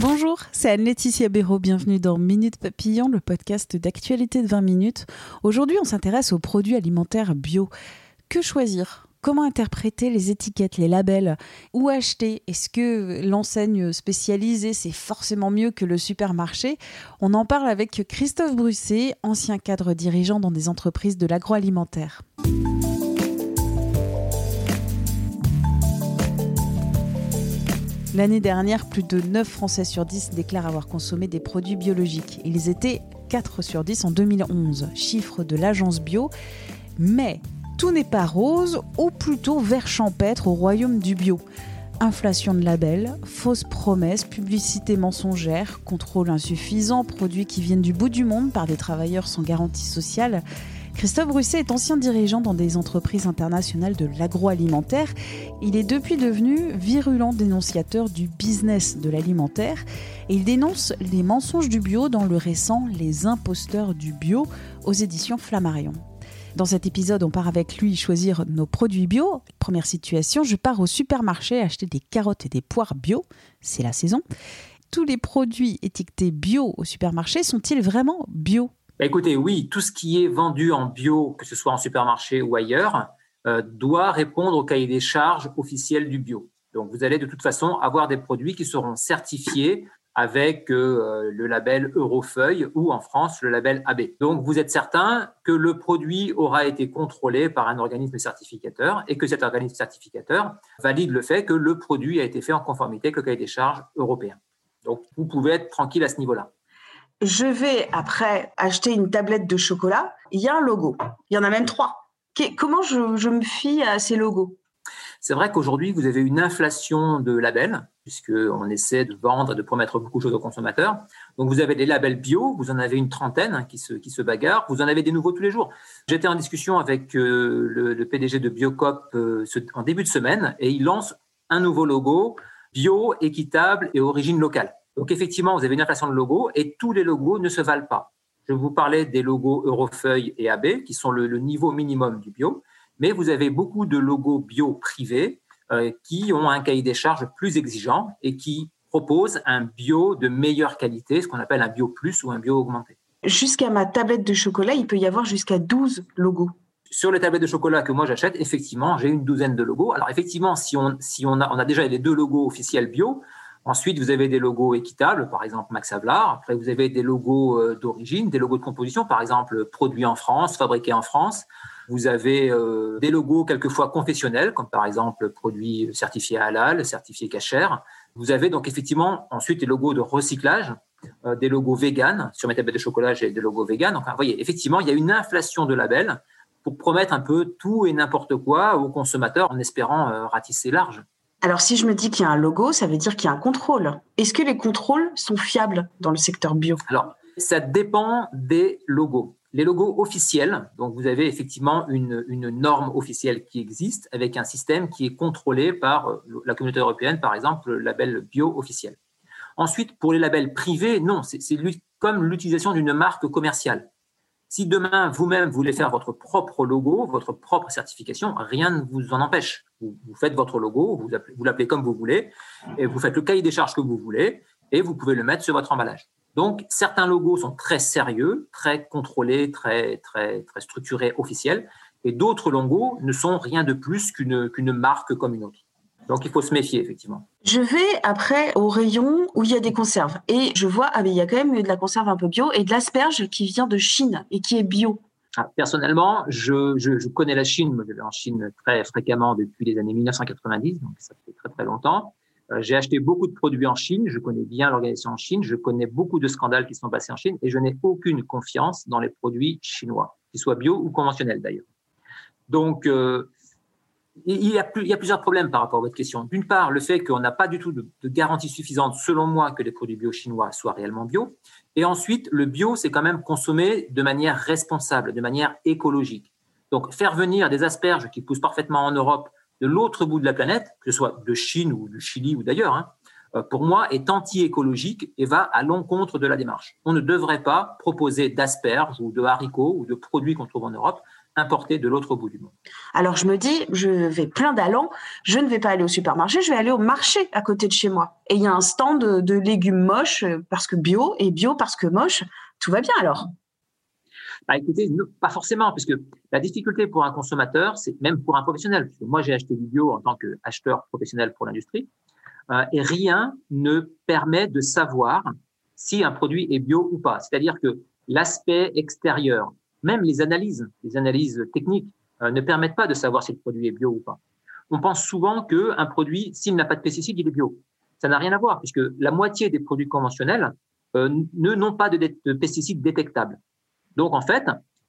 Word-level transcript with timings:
Bonjour, 0.00 0.38
c'est 0.50 0.70
Anne-Laetitia 0.70 1.28
Béraud. 1.28 1.60
Bienvenue 1.60 2.00
dans 2.00 2.18
Minute 2.18 2.56
Papillon, 2.56 3.08
le 3.08 3.20
podcast 3.20 3.76
d'actualité 3.76 4.42
de 4.42 4.48
20 4.48 4.62
minutes. 4.62 5.06
Aujourd'hui, 5.44 5.76
on 5.80 5.84
s'intéresse 5.84 6.32
aux 6.32 6.40
produits 6.40 6.74
alimentaires 6.74 7.34
bio. 7.36 7.68
Que 8.28 8.42
choisir? 8.42 9.06
Comment 9.20 9.44
interpréter 9.44 10.10
les 10.10 10.32
étiquettes, 10.32 10.76
les 10.76 10.88
labels? 10.88 11.36
Où 11.72 11.88
acheter? 11.88 12.42
Est-ce 12.48 12.68
que 12.68 13.24
l'enseigne 13.24 13.92
spécialisée, 13.92 14.72
c'est 14.72 14.90
forcément 14.90 15.50
mieux 15.50 15.70
que 15.70 15.84
le 15.84 15.98
supermarché? 15.98 16.78
On 17.20 17.32
en 17.34 17.44
parle 17.44 17.68
avec 17.68 18.02
Christophe 18.08 18.56
Brusset, 18.56 19.14
ancien 19.22 19.58
cadre 19.58 19.94
dirigeant 19.94 20.40
dans 20.40 20.50
des 20.50 20.68
entreprises 20.68 21.16
de 21.16 21.28
l'agroalimentaire. 21.28 22.22
L'année 28.14 28.40
dernière, 28.40 28.86
plus 28.90 29.02
de 29.02 29.22
9 29.22 29.48
Français 29.48 29.84
sur 29.84 30.04
10 30.04 30.30
déclarent 30.30 30.66
avoir 30.66 30.86
consommé 30.86 31.28
des 31.28 31.40
produits 31.40 31.76
biologiques. 31.76 32.40
Ils 32.44 32.68
étaient 32.68 33.00
4 33.30 33.62
sur 33.62 33.84
10 33.84 34.04
en 34.04 34.10
2011, 34.10 34.90
chiffre 34.94 35.44
de 35.44 35.56
l'agence 35.56 35.98
bio. 35.98 36.28
Mais 36.98 37.40
tout 37.78 37.90
n'est 37.90 38.04
pas 38.04 38.26
rose, 38.26 38.82
ou 38.98 39.10
plutôt 39.10 39.60
vert 39.60 39.88
champêtre 39.88 40.48
au 40.48 40.52
royaume 40.52 40.98
du 40.98 41.14
bio. 41.14 41.40
Inflation 42.00 42.52
de 42.52 42.60
labels, 42.60 43.16
fausses 43.24 43.64
promesses, 43.64 44.24
publicité 44.24 44.98
mensongère, 44.98 45.80
contrôle 45.82 46.28
insuffisant, 46.28 47.04
produits 47.04 47.46
qui 47.46 47.62
viennent 47.62 47.80
du 47.80 47.94
bout 47.94 48.10
du 48.10 48.24
monde 48.24 48.52
par 48.52 48.66
des 48.66 48.76
travailleurs 48.76 49.26
sans 49.26 49.40
garantie 49.40 49.86
sociale. 49.86 50.42
Christophe 51.02 51.26
Brusset 51.26 51.58
est 51.58 51.72
ancien 51.72 51.96
dirigeant 51.96 52.40
dans 52.40 52.54
des 52.54 52.76
entreprises 52.76 53.26
internationales 53.26 53.96
de 53.96 54.08
l'agroalimentaire. 54.20 55.12
Il 55.60 55.74
est 55.74 55.82
depuis 55.82 56.16
devenu 56.16 56.70
virulent 56.74 57.32
dénonciateur 57.32 58.08
du 58.08 58.28
business 58.28 58.98
de 58.98 59.10
l'alimentaire 59.10 59.84
et 60.28 60.36
il 60.36 60.44
dénonce 60.44 60.92
les 61.00 61.24
mensonges 61.24 61.68
du 61.68 61.80
bio 61.80 62.08
dans 62.08 62.24
le 62.24 62.36
récent 62.36 62.86
Les 62.96 63.26
imposteurs 63.26 63.96
du 63.96 64.12
bio 64.12 64.46
aux 64.84 64.92
éditions 64.92 65.38
Flammarion. 65.38 65.92
Dans 66.54 66.66
cet 66.66 66.86
épisode, 66.86 67.24
on 67.24 67.30
part 67.30 67.48
avec 67.48 67.78
lui 67.78 67.96
choisir 67.96 68.44
nos 68.46 68.66
produits 68.66 69.08
bio. 69.08 69.42
Première 69.58 69.86
situation, 69.86 70.44
je 70.44 70.54
pars 70.54 70.78
au 70.78 70.86
supermarché 70.86 71.60
acheter 71.60 71.86
des 71.86 71.98
carottes 71.98 72.46
et 72.46 72.48
des 72.48 72.62
poires 72.62 72.94
bio. 72.94 73.24
C'est 73.60 73.82
la 73.82 73.92
saison. 73.92 74.20
Tous 74.92 75.02
les 75.02 75.16
produits 75.16 75.80
étiquetés 75.82 76.30
bio 76.30 76.74
au 76.76 76.84
supermarché 76.84 77.42
sont-ils 77.42 77.82
vraiment 77.82 78.24
bio? 78.28 78.70
Bah, 79.02 79.06
écoutez, 79.06 79.34
oui, 79.34 79.68
tout 79.68 79.80
ce 79.80 79.90
qui 79.90 80.22
est 80.22 80.28
vendu 80.28 80.70
en 80.70 80.86
bio, 80.86 81.32
que 81.32 81.44
ce 81.44 81.56
soit 81.56 81.72
en 81.72 81.76
supermarché 81.76 82.40
ou 82.40 82.54
ailleurs, 82.54 83.08
euh, 83.48 83.60
doit 83.60 84.12
répondre 84.12 84.56
au 84.56 84.62
cahier 84.62 84.86
des 84.86 85.00
charges 85.00 85.50
officiel 85.56 86.08
du 86.08 86.20
bio. 86.20 86.48
Donc, 86.72 86.92
vous 86.92 87.02
allez 87.02 87.18
de 87.18 87.26
toute 87.26 87.42
façon 87.42 87.78
avoir 87.78 88.06
des 88.06 88.16
produits 88.16 88.54
qui 88.54 88.64
seront 88.64 88.94
certifiés 88.94 89.88
avec 90.14 90.70
euh, 90.70 91.32
le 91.32 91.48
label 91.48 91.90
Eurofeuille 91.96 92.68
ou 92.76 92.92
en 92.92 93.00
France 93.00 93.42
le 93.42 93.50
label 93.50 93.82
AB. 93.86 94.02
Donc 94.20 94.44
vous 94.44 94.60
êtes 94.60 94.70
certain 94.70 95.32
que 95.42 95.50
le 95.50 95.80
produit 95.80 96.32
aura 96.36 96.66
été 96.66 96.88
contrôlé 96.88 97.48
par 97.48 97.66
un 97.66 97.80
organisme 97.80 98.18
certificateur 98.18 99.02
et 99.08 99.18
que 99.18 99.26
cet 99.26 99.42
organisme 99.42 99.74
certificateur 99.74 100.54
valide 100.80 101.10
le 101.10 101.22
fait 101.22 101.44
que 101.44 101.54
le 101.54 101.76
produit 101.78 102.20
a 102.20 102.24
été 102.24 102.40
fait 102.40 102.52
en 102.52 102.60
conformité 102.60 103.08
avec 103.08 103.16
le 103.16 103.22
cahier 103.22 103.36
des 103.36 103.46
charges 103.48 103.82
européen. 103.96 104.36
Donc 104.84 105.02
vous 105.16 105.26
pouvez 105.26 105.52
être 105.52 105.70
tranquille 105.70 106.04
à 106.04 106.08
ce 106.08 106.20
niveau-là 106.20 106.52
je 107.22 107.46
vais 107.46 107.88
après 107.92 108.52
acheter 108.56 108.92
une 108.92 109.10
tablette 109.10 109.46
de 109.46 109.56
chocolat, 109.56 110.14
il 110.32 110.40
y 110.40 110.48
a 110.48 110.56
un 110.56 110.60
logo. 110.60 110.96
Il 111.30 111.34
y 111.34 111.38
en 111.38 111.44
a 111.44 111.50
même 111.50 111.66
trois. 111.66 112.10
Comment 112.56 112.82
je, 112.82 113.28
me 113.28 113.42
fie 113.42 113.82
à 113.82 113.98
ces 113.98 114.16
logos? 114.16 114.56
C'est 115.20 115.34
vrai 115.34 115.52
qu'aujourd'hui, 115.52 115.92
vous 115.92 116.06
avez 116.06 116.20
une 116.20 116.40
inflation 116.40 117.20
de 117.20 117.36
labels, 117.36 117.86
puisqu'on 118.02 118.68
essaie 118.68 119.04
de 119.04 119.14
vendre 119.14 119.52
et 119.52 119.54
de 119.54 119.62
promettre 119.62 120.00
beaucoup 120.00 120.18
de 120.18 120.24
choses 120.24 120.32
aux 120.32 120.40
consommateurs. 120.40 120.96
Donc, 121.38 121.48
vous 121.48 121.60
avez 121.60 121.76
des 121.76 121.86
labels 121.86 122.20
bio, 122.20 122.54
vous 122.56 122.70
en 122.70 122.78
avez 122.78 122.96
une 122.96 123.08
trentaine 123.08 123.54
hein, 123.54 123.62
qui, 123.62 123.78
se, 123.78 124.22
bagarrent, 124.22 124.66
vous 124.68 124.82
en 124.82 124.88
avez 124.88 125.04
des 125.04 125.12
nouveaux 125.12 125.30
tous 125.30 125.42
les 125.42 125.52
jours. 125.52 125.70
J'étais 126.08 126.26
en 126.26 126.34
discussion 126.34 126.78
avec 126.78 127.14
euh, 127.14 127.68
le, 127.70 128.04
PDG 128.08 128.40
de 128.40 128.48
Biocop 128.48 129.10
euh, 129.14 129.44
en 129.74 129.82
début 129.82 130.02
de 130.02 130.08
semaine 130.08 130.56
et 130.58 130.70
il 130.70 130.82
lance 130.82 131.14
un 131.50 131.60
nouveau 131.60 131.84
logo 131.84 132.36
bio, 132.72 133.14
équitable 133.20 133.90
et 133.94 134.00
origine 134.00 134.40
locale. 134.40 134.74
Donc 134.96 135.10
effectivement, 135.10 135.56
vous 135.56 135.64
avez 135.64 135.74
une 135.74 135.80
inflation 135.80 136.08
de 136.08 136.12
logos 136.12 136.50
et 136.54 136.76
tous 136.78 136.92
les 136.92 137.04
logos 137.04 137.38
ne 137.38 137.48
se 137.48 137.60
valent 137.60 137.86
pas. 137.86 138.12
Je 138.48 138.54
vous 138.54 138.70
parlais 138.70 139.06
des 139.06 139.22
logos 139.22 139.62
Eurofeuille 139.64 140.34
et 140.36 140.50
AB 140.50 140.82
qui 140.84 140.94
sont 140.94 141.10
le, 141.10 141.26
niveau 141.38 141.72
minimum 141.72 142.20
du 142.20 142.30
bio, 142.30 142.62
mais 142.98 143.12
vous 143.12 143.28
avez 143.28 143.50
beaucoup 143.50 143.86
de 143.86 143.98
logos 143.98 144.40
bio 144.40 144.74
privés 144.74 145.40
euh, 145.70 145.90
qui 146.04 146.32
ont 146.32 146.50
un 146.50 146.60
cahier 146.60 146.82
des 146.82 146.94
charges 146.94 147.26
plus 147.36 147.56
exigeant 147.56 148.08
et 148.22 148.36
qui 148.36 148.70
proposent 148.90 149.40
un 149.46 149.62
bio 149.62 150.16
de 150.16 150.28
meilleure 150.28 150.76
qualité, 150.76 151.22
ce 151.22 151.28
qu'on 151.28 151.38
appelle 151.38 151.62
un 151.62 151.68
bio 151.68 151.88
plus 151.88 152.22
ou 152.24 152.30
un 152.30 152.38
bio 152.38 152.58
augmenté. 152.58 152.98
Jusqu'à 153.24 153.70
ma 153.70 153.86
tablette 153.86 154.26
de 154.26 154.34
chocolat, 154.34 154.74
il 154.74 154.86
peut 154.86 154.98
y 154.98 155.06
avoir 155.06 155.24
jusqu'à 155.24 155.58
12 155.58 156.04
logos. 156.16 156.50
Sur 156.90 157.10
les 157.10 157.20
tablettes 157.20 157.40
de 157.40 157.46
chocolat 157.46 157.80
que 157.80 157.92
moi 157.92 158.04
j'achète, 158.04 158.36
effectivement, 158.38 158.98
j'ai 158.98 159.08
une 159.08 159.24
douzaine 159.24 159.56
de 159.56 159.62
logos. 159.62 159.92
Alors 159.92 160.10
effectivement, 160.10 160.56
si 160.56 160.76
on, 160.76 160.96
si 161.00 161.24
on, 161.24 161.40
a, 161.40 161.50
on 161.50 161.58
a 161.58 161.64
déjà 161.64 161.86
les 161.86 161.98
deux 161.98 162.14
logos 162.14 162.46
officiels 162.46 162.90
bio, 162.90 163.22
Ensuite, 163.64 164.00
vous 164.00 164.10
avez 164.10 164.28
des 164.28 164.40
logos 164.40 164.74
équitables, 164.74 165.30
par 165.30 165.44
exemple 165.44 165.72
Max 165.72 165.92
Havelaar. 165.92 166.30
Après, 166.30 166.54
vous 166.54 166.68
avez 166.68 166.88
des 166.88 167.02
logos 167.02 167.60
euh, 167.60 167.78
d'origine, 167.80 168.28
des 168.28 168.38
logos 168.38 168.58
de 168.58 168.64
composition, 168.64 169.04
par 169.04 169.20
exemple 169.20 169.66
produits 169.66 170.04
en 170.04 170.16
France, 170.16 170.56
fabriqués 170.56 170.92
en 170.92 171.02
France. 171.02 171.44
Vous 171.88 172.08
avez 172.08 172.50
euh, 172.50 172.98
des 172.98 173.10
logos 173.10 173.44
quelquefois 173.44 173.90
confessionnels, 173.90 174.52
comme 174.52 174.68
par 174.68 174.84
exemple 174.84 175.30
produits 175.30 175.90
certifiés 175.92 176.38
halal, 176.38 176.84
certifiés 176.84 177.28
cachère. 177.28 177.84
Vous 178.16 178.32
avez 178.32 178.50
donc 178.50 178.66
effectivement 178.66 179.28
ensuite 179.30 179.60
des 179.60 179.66
logos 179.66 179.94
de 179.94 180.00
recyclage, 180.00 180.74
euh, 181.24 181.36
des 181.36 181.48
logos 181.48 181.76
vegan. 181.76 182.32
Sur 182.34 182.48
mes 182.48 182.56
tablettes 182.56 182.74
de 182.74 182.80
chocolat, 182.80 183.14
j'ai 183.14 183.30
des 183.30 183.40
logos 183.40 183.64
vegan. 183.64 183.94
Donc, 183.94 184.02
vous 184.04 184.16
voyez, 184.16 184.40
effectivement, 184.40 184.80
il 184.80 184.88
y 184.88 184.90
a 184.90 184.94
une 184.94 185.12
inflation 185.12 185.66
de 185.66 185.74
labels 185.74 186.20
pour 186.64 186.76
promettre 186.76 187.12
un 187.12 187.20
peu 187.20 187.54
tout 187.60 187.86
et 187.86 187.92
n'importe 187.92 188.34
quoi 188.36 188.76
aux 188.76 188.88
consommateurs 188.88 189.52
en 189.52 189.58
espérant 189.58 190.28
ratisser 190.28 190.70
large. 190.70 191.04
Alors, 191.44 191.60
si 191.60 191.76
je 191.76 191.86
me 191.86 191.94
dis 191.94 192.08
qu'il 192.08 192.22
y 192.22 192.26
a 192.26 192.30
un 192.30 192.36
logo, 192.36 192.70
ça 192.70 192.86
veut 192.86 192.96
dire 192.96 193.16
qu'il 193.16 193.26
y 193.26 193.28
a 193.28 193.32
un 193.32 193.38
contrôle. 193.38 194.00
Est-ce 194.16 194.32
que 194.32 194.42
les 194.42 194.56
contrôles 194.56 195.10
sont 195.16 195.36
fiables 195.36 195.90
dans 195.98 196.12
le 196.12 196.16
secteur 196.16 196.54
bio? 196.54 196.76
Alors, 196.86 197.16
ça 197.36 197.58
dépend 197.58 198.28
des 198.32 198.78
logos. 198.86 199.36
Les 199.52 199.64
logos 199.64 200.00
officiels, 200.00 200.70
donc 200.78 200.94
vous 200.94 201.08
avez 201.08 201.26
effectivement 201.26 201.86
une, 201.88 202.24
norme 202.28 202.92
officielle 202.94 203.44
qui 203.44 203.60
existe 203.60 204.08
avec 204.12 204.36
un 204.36 204.44
système 204.44 204.88
qui 204.88 205.06
est 205.06 205.16
contrôlé 205.16 205.72
par 205.72 206.08
euh, 206.08 206.22
la 206.46 206.54
communauté 206.54 206.78
européenne, 206.78 207.20
par 207.20 207.34
exemple 207.34 207.72
le 207.72 207.78
label 207.80 208.20
bio 208.20 208.56
officiel. 208.56 208.96
Ensuite, 209.56 209.98
pour 209.98 210.12
les 210.12 210.18
labels 210.18 210.54
privés, 210.54 211.00
non, 211.00 211.22
c'est 211.22 211.38
comme 211.98 212.24
l'utilisation 212.24 212.72
d'une 212.72 212.92
marque 212.92 213.26
commerciale. 213.26 213.90
Si 214.54 214.66
demain, 214.66 215.08
vous-même, 215.08 215.48
voulez 215.48 215.72
faire 215.72 215.88
votre 215.88 216.12
propre 216.12 216.66
logo, 216.66 217.06
votre 217.06 217.32
propre 217.32 217.70
certification, 217.70 218.34
rien 218.36 218.68
ne 218.68 218.82
vous 218.82 219.14
en 219.14 219.22
empêche. 219.22 219.64
Vous, 219.80 219.96
faites 220.20 220.34
votre 220.34 220.58
logo, 220.58 220.94
vous 220.98 221.44
l'appelez 221.44 221.66
comme 221.66 221.82
vous 221.82 221.94
voulez, 221.94 222.30
et 222.76 222.84
vous 222.84 222.98
faites 222.98 223.16
le 223.16 223.22
cahier 223.22 223.40
des 223.40 223.50
charges 223.50 223.74
que 223.74 223.80
vous 223.80 223.96
voulez, 223.96 224.42
et 224.70 224.82
vous 224.82 224.94
pouvez 224.94 225.14
le 225.14 225.24
mettre 225.24 225.42
sur 225.42 225.54
votre 225.54 225.72
emballage. 225.72 226.10
Donc, 226.34 226.66
certains 226.68 227.06
logos 227.06 227.38
sont 227.38 227.52
très 227.52 227.78
sérieux, 227.78 228.50
très 228.52 228.86
contrôlés, 228.88 229.50
très, 229.50 230.02
structurés, 230.58 231.14
officiels, 231.16 231.70
et 232.04 232.12
d'autres 232.12 232.50
logos 232.50 232.98
ne 233.00 233.12
sont 233.12 233.38
rien 233.38 233.64
de 233.64 233.72
plus 233.72 234.12
qu'une 234.12 234.72
marque 234.72 235.14
comme 235.14 235.32
une 235.32 235.44
autre. 235.44 235.60
Donc 236.08 236.24
il 236.24 236.30
faut 236.30 236.42
se 236.42 236.52
méfier, 236.52 236.80
effectivement. 236.80 237.28
Je 237.44 237.60
vais 237.60 238.00
après 238.02 238.52
au 238.54 238.68
rayon 238.68 239.26
où 239.34 239.44
il 239.44 239.50
y 239.50 239.54
a 239.54 239.60
des 239.60 239.72
conserves. 239.72 240.18
Et 240.28 240.52
je 240.54 240.66
vois, 240.66 240.90
ah, 240.92 241.02
il 241.04 241.12
y 241.12 241.20
a 241.20 241.26
quand 241.26 241.36
même 241.36 241.60
de 241.60 241.68
la 241.68 241.76
conserve 241.76 242.08
un 242.08 242.16
peu 242.16 242.28
bio 242.28 242.52
et 242.52 242.64
de 242.64 242.70
l'asperge 242.70 243.28
qui 243.28 243.46
vient 243.46 243.66
de 243.66 243.76
Chine 243.76 244.24
et 244.30 244.40
qui 244.40 244.58
est 244.58 244.62
bio. 244.62 245.00
Ah, 245.36 245.50
personnellement, 245.56 246.24
je, 246.28 246.74
je, 246.76 247.08
connais 247.08 247.34
la 247.34 247.44
Chine. 247.44 247.82
je 247.88 247.94
vais 247.94 248.00
en 248.02 248.10
Chine 248.10 248.52
très 248.64 248.84
fréquemment 248.84 249.34
depuis 249.34 249.64
les 249.64 249.78
années 249.78 249.94
1990, 249.94 250.80
donc 250.80 250.90
ça 250.98 251.14
fait 251.24 251.32
très 251.32 251.48
très 251.48 251.64
longtemps. 251.64 252.14
Euh, 252.50 252.60
j'ai 252.60 252.76
acheté 252.76 252.98
beaucoup 252.98 253.26
de 253.26 253.32
produits 253.32 253.66
en 253.66 253.74
Chine. 253.74 254.04
Je 254.06 254.18
connais 254.18 254.44
bien 254.44 254.70
l'organisation 254.70 255.12
en 255.12 255.16
Chine. 255.16 255.42
Je 255.42 255.56
connais 255.56 255.86
beaucoup 255.86 256.18
de 256.18 256.28
scandales 256.28 256.66
qui 256.66 256.74
sont 256.74 256.90
passés 256.90 257.12
en 257.12 257.16
Chine 257.16 257.38
et 257.42 257.48
je 257.48 257.58
n'ai 257.58 257.76
aucune 257.82 258.22
confiance 258.22 258.86
dans 258.88 259.00
les 259.00 259.08
produits 259.08 259.58
chinois, 259.62 260.18
qu'ils 260.30 260.40
soient 260.40 260.56
bio 260.56 260.76
ou 260.76 260.90
conventionnels 260.90 261.40
d'ailleurs. 261.40 261.64
Donc, 262.48 262.86
euh, 262.86 263.30
il, 264.26 264.48
y 264.48 264.58
a 264.58 264.64
plusieurs 264.64 265.20
problèmes 265.20 265.50
par 265.50 265.62
rapport 265.62 265.78
à 265.78 265.82
votre 265.82 265.94
question. 265.94 266.24
D'une 266.24 266.46
part, 266.46 266.70
le 266.70 266.80
fait 266.80 267.00
qu'on 267.00 267.20
n'a 267.20 267.32
pas 267.32 267.48
du 267.48 267.58
tout 267.58 267.72
de, 267.72 267.86
de 268.02 268.08
garantie 268.08 268.48
suffisante, 268.48 268.94
selon 268.94 269.26
moi, 269.26 269.52
que 269.52 269.62
les 269.62 269.72
produits 269.72 269.96
bio 269.96 270.12
chinois 270.12 270.52
soient 270.52 270.72
réellement 270.72 271.04
bio. 271.04 271.36
Et 271.76 271.84
ensuite, 271.84 272.28
le 272.30 272.44
bio, 272.44 272.76
c'est 272.76 272.90
quand 272.90 273.02
même 273.02 273.22
consommé 273.22 273.88
de 273.90 274.02
manière 274.02 274.36
responsable, 274.36 275.12
de 275.12 275.20
manière 275.20 275.56
écologique. 275.64 276.32
Donc, 276.70 276.92
faire 276.92 277.14
venir 277.14 277.50
des 277.50 277.62
asperges 277.62 278.10
qui 278.10 278.22
poussent 278.22 278.40
parfaitement 278.40 278.84
en 278.86 278.92
Europe 278.92 279.28
de 279.60 279.66
l'autre 279.66 280.04
bout 280.04 280.20
de 280.20 280.24
la 280.24 280.32
planète, 280.34 280.68
que 280.80 280.90
ce 280.90 280.96
soit 280.96 281.22
de 281.24 281.34
Chine 281.34 281.72
ou 281.72 281.88
du 281.88 282.00
Chili 282.00 282.34
ou 282.34 282.42
d'ailleurs, 282.42 282.74
hein, 282.74 282.88
euh, 283.34 283.42
pour 283.42 283.64
moi, 283.64 283.90
est 283.92 284.10
anti-écologique 284.10 285.12
et 285.16 285.24
va 285.24 285.42
à 285.42 285.62
l'encontre 285.62 286.18
de 286.18 286.26
la 286.26 286.36
démarche. 286.36 286.76
On 286.84 286.92
ne 286.92 287.00
devrait 287.00 287.42
pas 287.42 287.76
proposer 287.78 288.28
d'asperges 288.28 289.00
ou 289.00 289.12
de 289.12 289.22
haricots 289.22 289.74
ou 289.78 289.86
de 289.86 289.94
produits 289.94 290.34
qu'on 290.34 290.46
trouve 290.46 290.64
en 290.64 290.70
Europe 290.70 291.00
importés 291.36 291.78
de 291.78 291.88
l'autre 291.88 292.14
bout 292.14 292.28
du 292.28 292.38
monde. 292.38 292.52
Alors 292.94 293.16
je 293.16 293.26
me 293.26 293.38
dis, 293.38 293.64
je 293.70 293.88
vais 293.88 294.26
plein 294.26 294.52
d'allants, 294.52 294.90
je 295.24 295.38
ne 295.38 295.48
vais 295.48 295.58
pas 295.58 295.70
aller 295.70 295.84
au 295.84 295.88
supermarché, 295.88 296.42
je 296.42 296.50
vais 296.50 296.58
aller 296.58 296.70
au 296.70 296.78
marché 296.78 297.28
à 297.32 297.42
côté 297.42 297.68
de 297.68 297.72
chez 297.72 297.88
moi. 297.88 298.20
Et 298.28 298.34
il 298.34 298.42
y 298.42 298.46
a 298.46 298.54
un 298.54 298.60
stand 298.60 299.00
de, 299.00 299.20
de 299.20 299.34
légumes 299.34 299.84
moches 299.84 300.24
euh, 300.24 300.44
parce 300.50 300.66
que 300.66 300.76
bio 300.76 301.14
et 301.18 301.30
bio 301.30 301.54
parce 301.54 301.76
que 301.76 301.86
moche, 301.86 302.24
tout 302.60 302.70
va 302.70 302.80
bien 302.80 302.94
alors. 303.00 303.28
Bah, 304.48 304.56
écoutez, 304.56 304.90
pas 305.20 305.28
forcément, 305.28 305.72
puisque 305.72 305.94
la 306.32 306.40
difficulté 306.40 306.86
pour 306.86 307.04
un 307.04 307.12
consommateur, 307.12 307.78
c'est 307.78 308.00
même 308.00 308.22
pour 308.22 308.36
un 308.36 308.42
professionnel. 308.42 308.86
Parce 308.86 308.98
que 308.98 309.04
moi, 309.04 309.22
j'ai 309.22 309.32
acheté 309.32 309.54
du 309.54 309.66
bio 309.66 309.92
en 309.92 310.00
tant 310.00 310.16
qu'acheteur 310.16 310.84
professionnel 310.88 311.32
pour 311.32 311.46
l'industrie, 311.46 311.88
euh, 312.50 312.64
et 312.72 312.82
rien 312.82 313.34
ne 313.50 313.80
permet 314.06 314.48
de 314.48 314.60
savoir 314.60 315.22
si 315.76 316.02
un 316.02 316.12
produit 316.12 316.48
est 316.50 316.58
bio 316.58 316.88
ou 316.90 316.98
pas. 316.98 317.20
C'est-à-dire 317.20 317.54
que 317.60 317.80
l'aspect 318.08 318.72
extérieur, 318.74 319.52
même 319.82 320.02
les 320.02 320.20
analyses, 320.20 320.68
les 320.82 320.96
analyses 320.96 321.44
techniques, 321.52 321.88
euh, 322.22 322.30
ne 322.30 322.40
permettent 322.40 322.76
pas 322.76 322.86
de 322.86 322.94
savoir 322.94 323.22
si 323.22 323.32
le 323.32 323.38
produit 323.38 323.66
est 323.66 323.72
bio 323.72 323.90
ou 323.90 324.00
pas. 324.00 324.18
On 324.70 324.80
pense 324.80 325.04
souvent 325.04 325.42
qu'un 325.42 325.86
produit, 325.86 326.30
s'il 326.34 326.56
n'a 326.56 326.64
pas 326.64 326.76
de 326.76 326.80
pesticides, 326.80 327.18
il 327.18 327.26
est 327.26 327.30
bio. 327.30 327.56
Ça 327.98 328.08
n'a 328.08 328.18
rien 328.18 328.32
à 328.32 328.38
voir, 328.38 328.60
puisque 328.60 328.80
la 328.98 329.10
moitié 329.10 329.50
des 329.50 329.60
produits 329.60 329.88
conventionnels 329.88 330.52
euh, 330.96 331.08
n'ont 331.34 331.74
pas 331.74 331.88
de, 331.88 331.96
de, 332.24 332.32
pesticides 332.32 332.80
détectables. 332.80 333.38
Donc, 333.96 334.14
en 334.14 334.22
fait, 334.22 334.44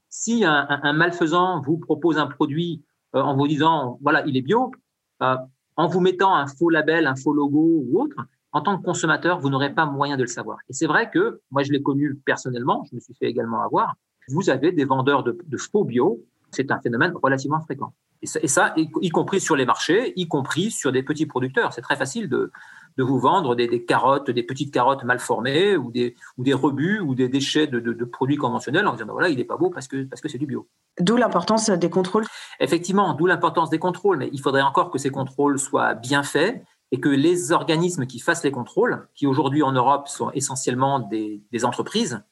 si 0.09 0.43
un, 0.45 0.93
malfaisant 0.93 1.59
vous 1.61 1.77
propose 1.77 2.17
un 2.17 2.27
produit 2.27 2.83
euh, 3.15 3.21
en 3.21 3.35
vous 3.35 3.47
disant, 3.47 3.99
voilà, 4.01 4.25
il 4.25 4.37
est 4.37 4.41
bio, 4.41 4.71
en 5.19 5.87
vous 5.87 5.99
mettant 5.99 6.35
un 6.35 6.47
faux 6.47 6.69
label, 6.69 7.07
un 7.07 7.15
faux 7.15 7.33
logo 7.33 7.83
ou 7.87 8.01
autre, 8.01 8.17
en 8.51 8.61
tant 8.61 8.77
que 8.77 8.83
consommateur, 8.83 9.39
vous 9.39 9.49
n'aurez 9.49 9.73
pas 9.73 9.85
moyen 9.85 10.15
de 10.15 10.21
le 10.21 10.27
savoir. 10.27 10.59
Et 10.69 10.73
c'est 10.73 10.85
vrai 10.85 11.09
que, 11.09 11.41
moi, 11.49 11.63
je 11.63 11.71
l'ai 11.71 11.81
connu 11.81 12.15
personnellement, 12.25 12.85
je 12.89 12.95
me 12.95 12.99
suis 12.99 13.15
fait 13.15 13.25
également 13.25 13.61
avoir, 13.61 13.95
vous 14.29 14.49
avez 14.49 14.71
des 14.71 14.85
vendeurs 14.85 15.23
de, 15.23 15.37
de 15.45 15.57
faux 15.57 15.83
bio, 15.83 16.23
c'est 16.51 16.71
un 16.71 16.79
phénomène 16.79 17.13
relativement 17.21 17.61
fréquent. 17.61 17.93
Et 18.21 18.25
ça, 18.25 18.39
et 18.41 18.47
ça, 18.47 18.73
y 18.77 19.09
compris 19.09 19.41
sur 19.41 19.55
les 19.57 19.65
marchés, 19.65 20.13
y 20.15 20.27
compris 20.29 20.71
sur 20.71 20.93
des 20.93 21.03
petits 21.03 21.25
producteurs. 21.25 21.73
C'est 21.73 21.81
très 21.81 21.97
facile 21.97 22.29
de, 22.29 22.51
de 22.97 23.03
vous 23.03 23.19
vendre 23.19 23.55
des, 23.55 23.67
des, 23.67 23.83
carottes, 23.83 24.29
des 24.29 24.43
petites 24.43 24.73
carottes 24.73 25.03
mal 25.03 25.19
formées 25.19 25.75
ou 25.75 25.91
des, 25.91 26.15
ou 26.37 26.43
des 26.43 26.53
rebuts 26.53 26.99
ou 26.99 27.15
des 27.15 27.27
déchets 27.27 27.67
de, 27.67 27.79
de, 27.79 27.93
de 27.93 28.05
produits 28.05 28.37
conventionnels 28.37 28.87
en 28.87 28.93
disant 28.93 29.07
ben 29.07 29.13
voilà, 29.13 29.29
il 29.29 29.37
n'est 29.37 29.43
pas 29.43 29.57
beau 29.57 29.69
parce 29.69 29.87
que 29.87 30.03
parce 30.03 30.21
que 30.21 30.29
c'est 30.29 30.37
du 30.37 30.45
bio. 30.45 30.67
D'où 30.99 31.17
l'importance 31.17 31.69
des 31.69 31.89
contrôles. 31.89 32.25
Effectivement, 32.59 33.13
d'où 33.13 33.25
l'importance 33.25 33.69
des 33.69 33.79
contrôles, 33.79 34.17
mais 34.17 34.29
il 34.31 34.39
faudrait 34.39 34.61
encore 34.61 34.91
que 34.91 34.99
ces 34.99 35.09
contrôles 35.09 35.59
soient 35.59 35.93
bien 35.93 36.23
faits 36.23 36.63
et 36.91 36.99
que 36.99 37.09
les 37.09 37.51
organismes 37.51 38.05
qui 38.05 38.19
fassent 38.19 38.43
les 38.43 38.51
contrôles, 38.51 39.07
qui 39.15 39.25
aujourd'hui 39.25 39.63
en 39.63 39.71
Europe 39.71 40.07
sont 40.07 40.29
essentiellement 40.31 40.99
des, 40.99 41.41
des 41.51 41.65
entreprises, 41.65 42.23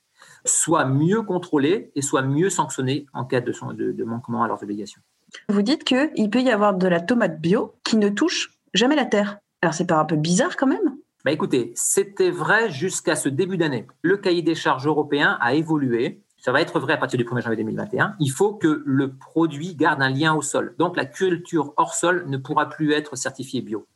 soient 0.45 0.85
mieux 0.85 1.21
contrôlés 1.21 1.91
et 1.95 2.01
soient 2.01 2.21
mieux 2.21 2.49
sanctionnés 2.49 3.05
en 3.13 3.25
cas 3.25 3.41
de, 3.41 3.53
de, 3.73 3.91
de 3.91 4.03
manquement 4.03 4.43
à 4.43 4.47
leurs 4.47 4.61
obligations. 4.63 5.01
Vous 5.49 5.61
dites 5.61 5.83
qu'il 5.83 6.29
peut 6.29 6.41
y 6.41 6.51
avoir 6.51 6.73
de 6.73 6.87
la 6.87 6.99
tomate 6.99 7.39
bio 7.39 7.75
qui 7.83 7.97
ne 7.97 8.09
touche 8.09 8.51
jamais 8.73 8.95
la 8.95 9.05
terre. 9.05 9.39
Alors 9.61 9.73
c'est 9.73 9.87
pas 9.87 9.99
un 9.99 10.05
peu 10.05 10.15
bizarre 10.15 10.55
quand 10.57 10.67
même? 10.67 10.97
Bah 11.23 11.31
écoutez, 11.31 11.71
c'était 11.75 12.31
vrai 12.31 12.71
jusqu'à 12.71 13.15
ce 13.15 13.29
début 13.29 13.57
d'année. 13.57 13.85
Le 14.01 14.17
cahier 14.17 14.41
des 14.41 14.55
charges 14.55 14.87
européen 14.87 15.37
a 15.39 15.53
évolué. 15.53 16.23
Ça 16.37 16.51
va 16.51 16.61
être 16.61 16.79
vrai 16.79 16.93
à 16.93 16.97
partir 16.97 17.19
du 17.19 17.25
1er 17.25 17.43
janvier 17.43 17.57
2021. 17.57 18.15
Il 18.19 18.29
faut 18.29 18.55
que 18.55 18.81
le 18.83 19.15
produit 19.15 19.75
garde 19.75 20.01
un 20.01 20.09
lien 20.09 20.33
au 20.33 20.41
sol. 20.41 20.73
Donc 20.79 20.97
la 20.97 21.05
culture 21.05 21.73
hors 21.77 21.93
sol 21.93 22.25
ne 22.27 22.37
pourra 22.37 22.69
plus 22.69 22.93
être 22.93 23.15
certifiée 23.15 23.61
bio. 23.61 23.87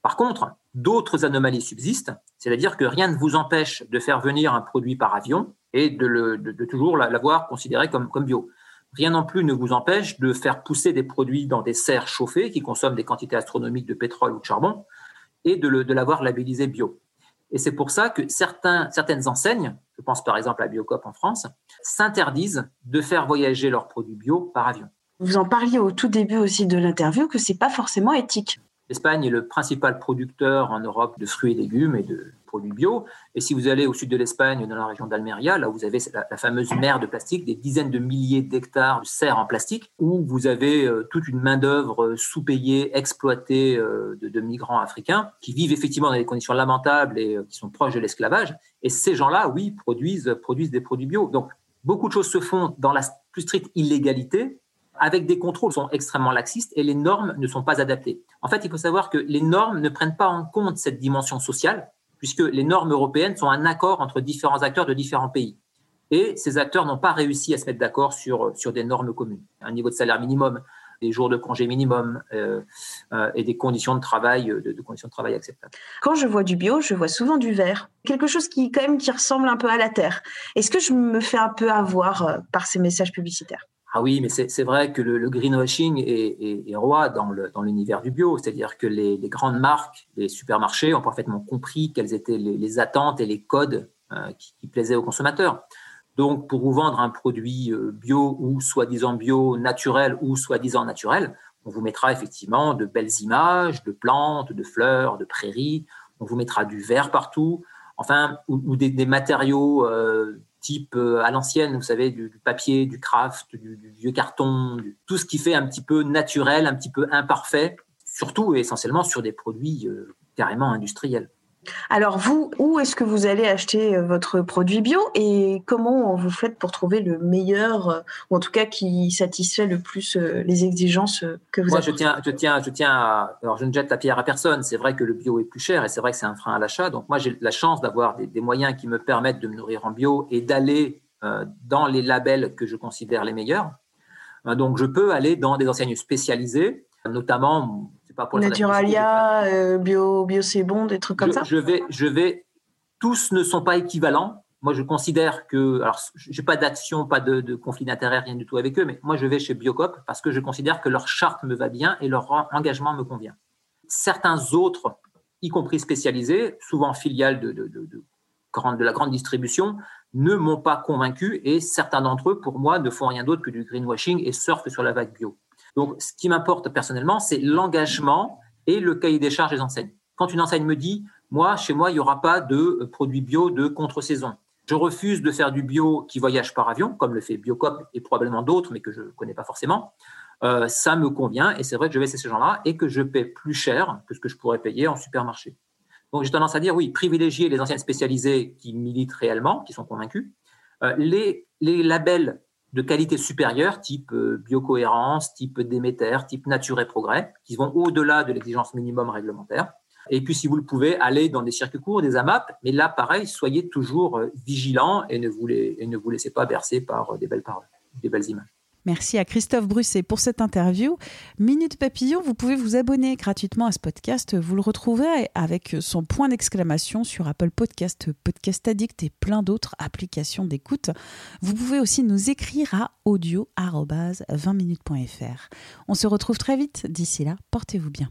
Par 0.00 0.16
contre, 0.16 0.52
d'autres 0.72 1.26
anomalies 1.26 1.60
subsistent, 1.60 2.12
c'est-à-dire 2.38 2.78
que 2.78 2.86
rien 2.86 3.08
ne 3.08 3.18
vous 3.18 3.34
empêche 3.34 3.82
de 3.90 3.98
faire 3.98 4.20
venir 4.20 4.54
un 4.54 4.62
produit 4.62 4.96
par 4.96 5.14
avion 5.14 5.54
et 5.72 5.90
de, 5.90 6.06
le, 6.06 6.38
de, 6.38 6.52
de 6.52 6.64
toujours 6.64 6.96
l'avoir 6.96 7.48
considéré 7.48 7.88
comme, 7.88 8.08
comme 8.08 8.24
bio. 8.24 8.48
Rien 8.94 9.10
non 9.10 9.24
plus 9.24 9.44
ne 9.44 9.52
vous 9.52 9.72
empêche 9.72 10.18
de 10.18 10.32
faire 10.32 10.62
pousser 10.62 10.92
des 10.92 11.04
produits 11.04 11.46
dans 11.46 11.62
des 11.62 11.74
serres 11.74 12.08
chauffées 12.08 12.50
qui 12.50 12.60
consomment 12.60 12.96
des 12.96 13.04
quantités 13.04 13.36
astronomiques 13.36 13.86
de 13.86 13.94
pétrole 13.94 14.32
ou 14.32 14.40
de 14.40 14.44
charbon 14.44 14.84
et 15.44 15.56
de, 15.56 15.68
le, 15.68 15.84
de 15.84 15.94
l'avoir 15.94 16.22
labellisé 16.22 16.66
bio. 16.66 16.98
Et 17.52 17.58
c'est 17.58 17.72
pour 17.72 17.90
ça 17.90 18.10
que 18.10 18.28
certains, 18.28 18.90
certaines 18.90 19.26
enseignes, 19.28 19.76
je 19.96 20.02
pense 20.02 20.22
par 20.24 20.36
exemple 20.36 20.62
à 20.62 20.68
Biocop 20.68 21.04
en 21.06 21.12
France, 21.12 21.46
s'interdisent 21.82 22.68
de 22.84 23.00
faire 23.00 23.26
voyager 23.26 23.70
leurs 23.70 23.88
produits 23.88 24.16
bio 24.16 24.40
par 24.40 24.68
avion. 24.68 24.88
Vous 25.18 25.36
en 25.36 25.44
parliez 25.44 25.78
au 25.78 25.90
tout 25.90 26.08
début 26.08 26.36
aussi 26.36 26.66
de 26.66 26.78
l'interview 26.78 27.28
que 27.28 27.38
c'est 27.38 27.58
pas 27.58 27.68
forcément 27.68 28.12
éthique. 28.12 28.60
L'Espagne 28.88 29.24
est 29.24 29.30
le 29.30 29.46
principal 29.46 29.98
producteur 29.98 30.72
en 30.72 30.80
Europe 30.80 31.18
de 31.18 31.26
fruits 31.26 31.52
et 31.52 31.54
légumes 31.54 31.94
et 31.94 32.02
de 32.02 32.32
produits 32.50 32.72
bio. 32.72 33.04
Et 33.36 33.40
si 33.40 33.54
vous 33.54 33.68
allez 33.68 33.86
au 33.86 33.94
sud 33.94 34.10
de 34.10 34.16
l'Espagne, 34.16 34.66
dans 34.66 34.74
la 34.74 34.86
région 34.86 35.06
d'Almeria, 35.06 35.56
là 35.56 35.68
vous 35.68 35.84
avez 35.84 35.98
la, 36.12 36.36
fameuse 36.36 36.74
mer 36.74 36.98
de 36.98 37.06
plastique, 37.06 37.44
des 37.44 37.54
dizaines 37.54 37.90
de 37.90 37.98
milliers 38.00 38.42
d'hectares 38.42 39.00
de 39.02 39.06
serres 39.06 39.38
en 39.38 39.46
plastique, 39.46 39.92
où 39.98 40.24
vous 40.26 40.46
avez 40.48 40.84
euh, 40.84 41.06
toute 41.10 41.28
une 41.28 41.40
main-d'œuvre 41.40 42.04
euh, 42.04 42.16
sous-payée, 42.16 42.96
exploitée 42.98 43.76
euh, 43.76 44.18
de, 44.20 44.40
migrants 44.40 44.80
africains, 44.80 45.30
qui 45.40 45.52
vivent 45.52 45.72
effectivement 45.72 46.08
dans 46.08 46.16
des 46.16 46.24
conditions 46.24 46.54
lamentables 46.54 47.18
et 47.18 47.38
qui 47.48 47.56
sont 47.56 47.70
proches 47.70 47.94
de 47.94 48.00
l'esclavage. 48.00 48.56
Et 48.82 48.88
ces 48.88 49.14
gens-là, 49.14 49.48
oui, 49.48 49.70
produisent, 49.70 50.36
produisent 50.42 50.70
des 50.70 50.80
produits 50.80 51.06
bio. 51.06 51.28
Donc, 51.28 51.50
beaucoup 51.84 52.08
de 52.08 52.12
choses 52.12 52.30
se 52.30 52.40
font 52.40 52.74
dans 52.78 52.92
la 52.92 53.02
plus 53.32 53.42
stricte 53.42 53.70
illégalité, 53.74 54.60
avec 55.00 55.26
des 55.26 55.38
contrôles 55.38 55.72
sont 55.72 55.88
extrêmement 55.90 56.30
laxistes 56.30 56.72
et 56.76 56.82
les 56.82 56.94
normes 56.94 57.34
ne 57.38 57.46
sont 57.46 57.64
pas 57.64 57.80
adaptées. 57.80 58.22
En 58.42 58.48
fait, 58.48 58.64
il 58.64 58.70
faut 58.70 58.76
savoir 58.76 59.08
que 59.08 59.18
les 59.18 59.40
normes 59.40 59.80
ne 59.80 59.88
prennent 59.88 60.16
pas 60.16 60.28
en 60.28 60.44
compte 60.44 60.76
cette 60.76 60.98
dimension 60.98 61.40
sociale, 61.40 61.90
puisque 62.20 62.40
les 62.40 62.62
normes 62.62 62.92
européennes 62.92 63.36
sont 63.36 63.48
un 63.48 63.66
accord 63.66 64.00
entre 64.00 64.20
différents 64.20 64.62
acteurs 64.62 64.86
de 64.86 64.94
différents 64.94 65.28
pays. 65.28 65.56
Et 66.12 66.36
ces 66.36 66.58
acteurs 66.58 66.86
n'ont 66.86 66.98
pas 66.98 67.12
réussi 67.12 67.54
à 67.54 67.58
se 67.58 67.66
mettre 67.66 67.78
d'accord 67.78 68.12
sur, 68.12 68.52
des 68.72 68.84
normes 68.84 69.14
communes. 69.14 69.42
Un 69.60 69.72
niveau 69.72 69.90
de 69.90 69.94
salaire 69.94 70.20
minimum, 70.20 70.60
des 71.00 71.12
jours 71.12 71.28
de 71.28 71.36
congé 71.36 71.66
minimum 71.66 72.22
euh, 72.32 72.60
euh, 73.12 73.30
et 73.34 73.42
des 73.42 73.56
conditions 73.56 73.94
de 73.94 74.00
travail, 74.00 74.46
de, 74.46 74.72
de, 74.72 74.82
conditions 74.82 75.08
de 75.08 75.12
travail 75.12 75.34
acceptables. 75.34 75.72
Quand 76.02 76.14
je 76.14 76.26
vois 76.26 76.42
du 76.42 76.56
bio, 76.56 76.80
je 76.80 76.94
vois 76.94 77.08
souvent 77.08 77.38
du 77.38 77.52
vert, 77.52 77.90
quelque 78.04 78.26
chose 78.26 78.48
qui 78.48 78.70
qui 78.70 79.10
ressemble 79.10 79.48
un 79.48 79.56
peu 79.56 79.70
à 79.70 79.78
la 79.78 79.88
terre. 79.88 80.22
Est-ce 80.56 80.70
que 80.70 80.80
je 80.80 80.92
me 80.92 81.20
fais 81.20 81.38
un 81.38 81.48
peu 81.48 81.70
avoir 81.70 82.26
euh, 82.26 82.38
par 82.52 82.66
ces 82.66 82.78
messages 82.78 83.12
publicitaires? 83.12 83.66
Ah 83.92 84.02
oui, 84.02 84.20
mais 84.20 84.28
c'est 84.28 84.62
vrai 84.62 84.92
que 84.92 85.02
le, 85.02 85.28
greenwashing 85.28 86.02
est, 86.06 86.76
roi 86.76 87.08
dans 87.08 87.62
l'univers 87.62 88.02
du 88.02 88.12
bio, 88.12 88.38
c'est-à-dire 88.38 88.78
que 88.78 88.86
les, 88.86 89.18
grandes 89.28 89.58
marques, 89.58 90.08
les 90.16 90.28
supermarchés 90.28 90.94
ont 90.94 91.02
parfaitement 91.02 91.40
compris 91.40 91.92
quelles 91.92 92.14
étaient 92.14 92.38
les, 92.38 92.78
attentes 92.78 93.20
et 93.20 93.26
les 93.26 93.42
codes 93.42 93.90
euh, 94.12 94.32
qui, 94.38 94.68
plaisaient 94.68 94.94
aux 94.94 95.02
consommateurs. 95.02 95.64
Donc, 96.16 96.48
pour 96.48 96.60
vous 96.60 96.72
vendre 96.72 97.00
un 97.00 97.10
produit 97.10 97.72
euh, 97.72 97.90
bio 97.92 98.36
ou 98.38 98.60
soi-disant 98.60 99.14
bio, 99.14 99.56
naturel 99.58 100.16
ou 100.20 100.36
soi-disant 100.36 100.84
naturel, 100.84 101.36
on 101.64 101.70
vous 101.70 101.80
mettra 101.80 102.12
effectivement 102.12 102.74
de 102.74 102.84
belles 102.84 103.20
images 103.20 103.82
de 103.82 103.90
plantes, 103.90 104.52
de 104.52 104.62
fleurs, 104.62 105.18
de 105.18 105.24
prairies, 105.24 105.86
on 106.20 106.26
vous 106.26 106.36
mettra 106.36 106.64
du 106.64 106.80
vert 106.80 107.10
partout, 107.10 107.64
enfin, 107.96 108.38
ou, 108.46 108.76
des, 108.76 109.06
matériaux 109.06 109.84
euh, 109.84 110.40
type 110.60 110.94
euh, 110.94 111.22
à 111.22 111.30
l'ancienne, 111.30 111.74
vous 111.74 111.82
savez, 111.82 112.10
du, 112.10 112.40
papier, 112.44 112.86
du 112.86 113.00
craft, 113.00 113.56
du, 113.56 113.76
vieux 113.96 114.12
carton, 114.12 114.76
tout 115.06 115.16
ce 115.16 115.24
qui 115.24 115.38
fait 115.38 115.54
un 115.54 115.66
petit 115.66 115.82
peu 115.82 116.02
naturel, 116.02 116.66
un 116.66 116.74
petit 116.74 116.90
peu 116.90 117.06
imparfait, 117.10 117.76
surtout 118.04 118.54
et 118.54 118.60
essentiellement 118.60 119.02
sur 119.02 119.22
des 119.22 119.32
produits 119.32 119.88
euh, 119.88 120.14
carrément 120.36 120.70
industriels. 120.70 121.30
Alors 121.90 122.18
vous, 122.18 122.50
où 122.58 122.78
est-ce 122.78 122.96
que 122.96 123.04
vous 123.04 123.26
allez 123.26 123.46
acheter 123.46 123.94
euh, 123.94 124.02
votre 124.02 124.40
produit 124.40 124.80
bio 124.80 124.98
et 125.14 125.62
comment 125.66 126.14
vous 126.16 126.30
faites 126.30 126.58
pour 126.58 126.70
trouver 126.72 127.00
le 127.00 127.18
meilleur, 127.18 128.04
ou 128.30 128.36
en 128.36 128.40
tout 128.40 128.50
cas 128.50 128.64
qui 128.64 129.10
satisfait 129.10 129.66
le 129.66 129.78
plus 129.78 130.16
les 130.16 130.64
exigences 130.64 131.24
que 131.52 131.60
vous 131.60 131.68
Moi, 131.68 131.80
je 131.80 131.90
tiens, 131.90 132.20
je 132.24 132.30
tiens, 132.30 132.60
je 132.62 132.70
tiens 132.70 132.90
à... 132.90 133.38
Alors, 133.42 133.58
je 133.58 133.64
ne 133.64 133.72
jette 133.72 133.90
la 133.90 133.98
pierre 133.98 134.18
à 134.18 134.24
personne. 134.24 134.62
C'est 134.62 134.76
vrai 134.76 134.96
que 134.96 135.04
le 135.04 135.14
bio 135.14 135.38
est 135.38 135.44
plus 135.44 135.60
cher 135.60 135.84
et 135.84 135.88
c'est 135.88 136.00
vrai 136.00 136.12
que 136.12 136.16
c'est 136.16 136.26
un 136.26 136.34
frein 136.34 136.54
à 136.54 136.58
l'achat. 136.58 136.90
Donc, 136.90 137.08
moi, 137.08 137.18
j'ai 137.18 137.36
la 137.40 137.50
chance 137.50 137.80
d'avoir 137.80 138.16
des, 138.16 138.26
des, 138.26 138.40
moyens 138.40 138.74
qui 138.76 138.88
me 138.88 138.98
permettent 138.98 139.40
de 139.40 139.48
me 139.48 139.56
nourrir 139.56 139.84
en 139.84 139.90
bio 139.90 140.26
et 140.30 140.40
d'aller 140.40 141.02
euh, 141.22 141.44
dans 141.66 141.86
les 141.86 142.00
labels 142.00 142.54
que 142.54 142.64
je 142.64 142.76
considère 142.76 143.24
les 143.24 143.34
meilleurs. 143.34 143.72
Euh, 144.46 144.54
donc, 144.54 144.78
je 144.78 144.86
peux 144.86 145.12
aller 145.12 145.36
dans 145.36 145.58
des 145.58 145.68
enseignes 145.68 145.94
spécialisées, 145.94 146.86
notamment 147.06 147.92
pas 148.14 148.26
pour 148.26 148.38
Naturalia, 148.38 149.44
euh, 149.44 149.78
bio, 149.78 150.24
bio 150.24 150.42
c'est 150.42 150.62
bon, 150.62 150.86
des 150.86 150.98
trucs 150.98 151.18
comme 151.18 151.28
je, 151.28 151.34
ça. 151.34 151.42
Je 151.44 151.56
vais, 151.56 151.82
je 151.88 152.06
vais, 152.06 152.46
tous 153.00 153.32
ne 153.32 153.42
sont 153.42 153.62
pas 153.62 153.76
équivalents. 153.76 154.44
moi, 154.62 154.74
je 154.74 154.82
considère 154.82 155.46
que, 155.46 155.80
alors, 155.80 155.98
j'ai 156.14 156.42
pas 156.42 156.56
d'action, 156.56 157.06
pas 157.06 157.20
de, 157.20 157.40
de 157.40 157.54
conflit 157.54 157.84
d'intérêt, 157.86 158.20
rien 158.20 158.34
du 158.34 158.44
tout 158.44 158.58
avec 158.58 158.78
eux, 158.78 158.84
mais 158.84 159.00
moi, 159.02 159.16
je 159.16 159.26
vais 159.26 159.38
chez 159.38 159.54
Biocop 159.54 160.00
parce 160.06 160.20
que 160.20 160.30
je 160.30 160.40
considère 160.40 160.80
que 160.80 160.88
leur 160.88 161.08
charte 161.08 161.42
me 161.44 161.54
va 161.54 161.68
bien 161.68 161.96
et 162.00 162.08
leur 162.08 162.30
engagement 162.52 162.92
me 162.94 163.02
convient. 163.02 163.34
Certains 163.88 164.52
autres, 164.52 164.98
y 165.40 165.48
compris 165.48 165.80
spécialisés, 165.80 166.58
souvent 166.60 166.92
filiales 166.92 167.40
de, 167.40 167.52
de, 167.52 167.68
de, 167.68 167.86
de, 167.86 168.76
de 168.76 168.84
la 168.84 168.92
grande 168.92 169.10
distribution, 169.10 169.78
ne 170.12 170.34
m'ont 170.34 170.60
pas 170.60 170.76
convaincu 170.76 171.40
et 171.44 171.60
certains 171.60 172.02
d'entre 172.02 172.30
eux, 172.30 172.40
pour 172.40 172.58
moi, 172.58 172.78
ne 172.78 172.90
font 172.90 173.06
rien 173.06 173.24
d'autre 173.24 173.42
que 173.42 173.50
du 173.50 173.64
greenwashing 173.64 174.22
et 174.24 174.32
surfent 174.32 174.68
sur 174.68 174.82
la 174.82 174.92
vague 174.92 175.14
bio. 175.14 175.38
Donc, 175.76 176.00
ce 176.00 176.12
qui 176.12 176.28
m'importe 176.28 176.68
personnellement, 176.70 177.20
c'est 177.20 177.38
l'engagement 177.38 178.40
et 178.66 178.80
le 178.80 178.94
cahier 178.94 179.18
des 179.18 179.30
charges 179.30 179.52
des 179.52 179.60
enseignes. 179.60 179.90
Quand 180.16 180.32
une 180.32 180.40
enseigne 180.40 180.64
me 180.64 180.76
dit, 180.76 181.04
moi, 181.30 181.56
chez 181.56 181.74
moi, 181.74 181.90
il 181.90 181.94
n'y 181.94 182.00
aura 182.00 182.20
pas 182.20 182.40
de 182.40 182.88
produits 182.92 183.20
bio 183.20 183.50
de 183.50 183.68
contre-saison. 183.68 184.34
Je 184.66 184.74
refuse 184.74 185.22
de 185.22 185.32
faire 185.32 185.52
du 185.52 185.62
bio 185.62 186.02
qui 186.02 186.18
voyage 186.18 186.54
par 186.54 186.68
avion, 186.68 186.94
comme 186.94 187.14
le 187.14 187.20
fait 187.20 187.36
Biocop 187.36 187.88
et 187.94 188.00
probablement 188.00 188.42
d'autres, 188.42 188.72
mais 188.72 188.80
que 188.80 188.92
je 188.92 189.02
ne 189.02 189.10
connais 189.10 189.34
pas 189.34 189.44
forcément. 189.44 189.94
Euh, 190.42 190.68
ça 190.68 190.96
me 190.96 191.10
convient 191.10 191.56
et 191.56 191.62
c'est 191.62 191.76
vrai 191.76 191.88
que 191.88 191.94
je 191.94 191.98
vais 191.98 192.06
chez 192.06 192.16
ces 192.16 192.28
gens-là 192.28 192.60
et 192.64 192.76
que 192.76 192.88
je 192.88 193.02
paie 193.02 193.24
plus 193.24 193.52
cher 193.52 194.00
que 194.06 194.14
ce 194.14 194.20
que 194.20 194.28
je 194.28 194.36
pourrais 194.36 194.58
payer 194.58 194.88
en 194.88 194.96
supermarché. 194.96 195.56
Donc 196.12 196.24
j'ai 196.24 196.30
tendance 196.30 196.54
à 196.54 196.60
dire 196.60 196.74
oui, 196.74 196.90
privilégier 196.90 197.48
les 197.48 197.60
anciennes 197.60 197.78
spécialisées 197.78 198.54
qui 198.58 198.72
militent 198.72 199.12
réellement, 199.12 199.62
qui 199.64 199.72
sont 199.72 199.84
convaincus. 199.84 200.30
Euh, 200.82 200.94
les 200.96 201.46
labels 201.60 202.40
de 202.72 202.82
qualité 202.82 203.16
supérieure, 203.16 203.80
type 203.80 204.12
euh, 204.12 204.42
biocohérence, 204.44 205.34
type 205.34 205.60
Déméter, 205.60 206.18
type 206.28 206.46
Nature 206.46 206.80
et 206.80 206.86
Progrès, 206.86 207.32
qui 207.44 207.56
vont 207.56 207.72
au-delà 207.74 208.24
de 208.24 208.32
l'exigence 208.32 208.74
minimum 208.74 209.10
réglementaire. 209.10 209.72
Et 210.08 210.22
puis, 210.22 210.34
si 210.34 210.46
vous 210.46 210.56
le 210.56 210.64
pouvez, 210.64 210.96
aller 210.98 211.28
dans 211.28 211.42
des 211.42 211.50
circuits 211.50 211.80
courts, 211.80 212.02
des 212.02 212.16
AMAP. 212.16 212.50
Mais 212.62 212.72
là, 212.72 212.88
pareil, 212.88 213.26
soyez 213.26 213.68
toujours 213.68 214.18
euh, 214.18 214.28
vigilants 214.46 215.04
et 215.08 215.18
ne 215.18 215.28
vous, 215.28 215.48
et 215.48 215.86
ne 215.86 215.96
vous 215.96 216.10
laissez 216.10 216.30
pas 216.30 216.46
bercer 216.46 216.80
par 216.80 217.12
euh, 217.12 217.18
des 217.18 217.26
belles 217.26 217.42
paroles, 217.42 217.66
des 218.02 218.08
belles 218.08 218.28
images. 218.28 218.59
Merci 218.86 219.18
à 219.18 219.24
Christophe 219.24 219.66
Brusset 219.66 220.02
pour 220.02 220.20
cette 220.20 220.40
interview. 220.40 220.96
Minute 221.38 221.76
Papillon, 221.76 222.22
vous 222.22 222.34
pouvez 222.34 222.56
vous 222.56 222.76
abonner 222.76 223.16
gratuitement 223.16 223.66
à 223.66 223.72
ce 223.72 223.78
podcast. 223.78 224.36
Vous 224.36 224.54
le 224.54 224.62
retrouverez 224.62 225.28
avec 225.34 225.76
son 225.80 226.04
point 226.04 226.28
d'exclamation 226.28 227.04
sur 227.04 227.28
Apple 227.28 227.50
Podcast, 227.50 228.08
Podcast 228.24 228.66
Addict 228.68 229.02
et 229.02 229.10
plein 229.10 229.42
d'autres 229.42 229.74
applications 229.78 230.44
d'écoute. 230.44 230.90
Vous 231.42 231.54
pouvez 231.54 231.80
aussi 231.80 232.02
nous 232.02 232.30
écrire 232.30 232.74
à 232.74 232.92
audio-20minutes.fr. 233.04 235.48
On 235.88 235.94
se 235.94 236.06
retrouve 236.06 236.38
très 236.38 236.56
vite. 236.56 236.86
D'ici 236.88 237.24
là, 237.24 237.36
portez-vous 237.50 237.90
bien. 237.90 238.10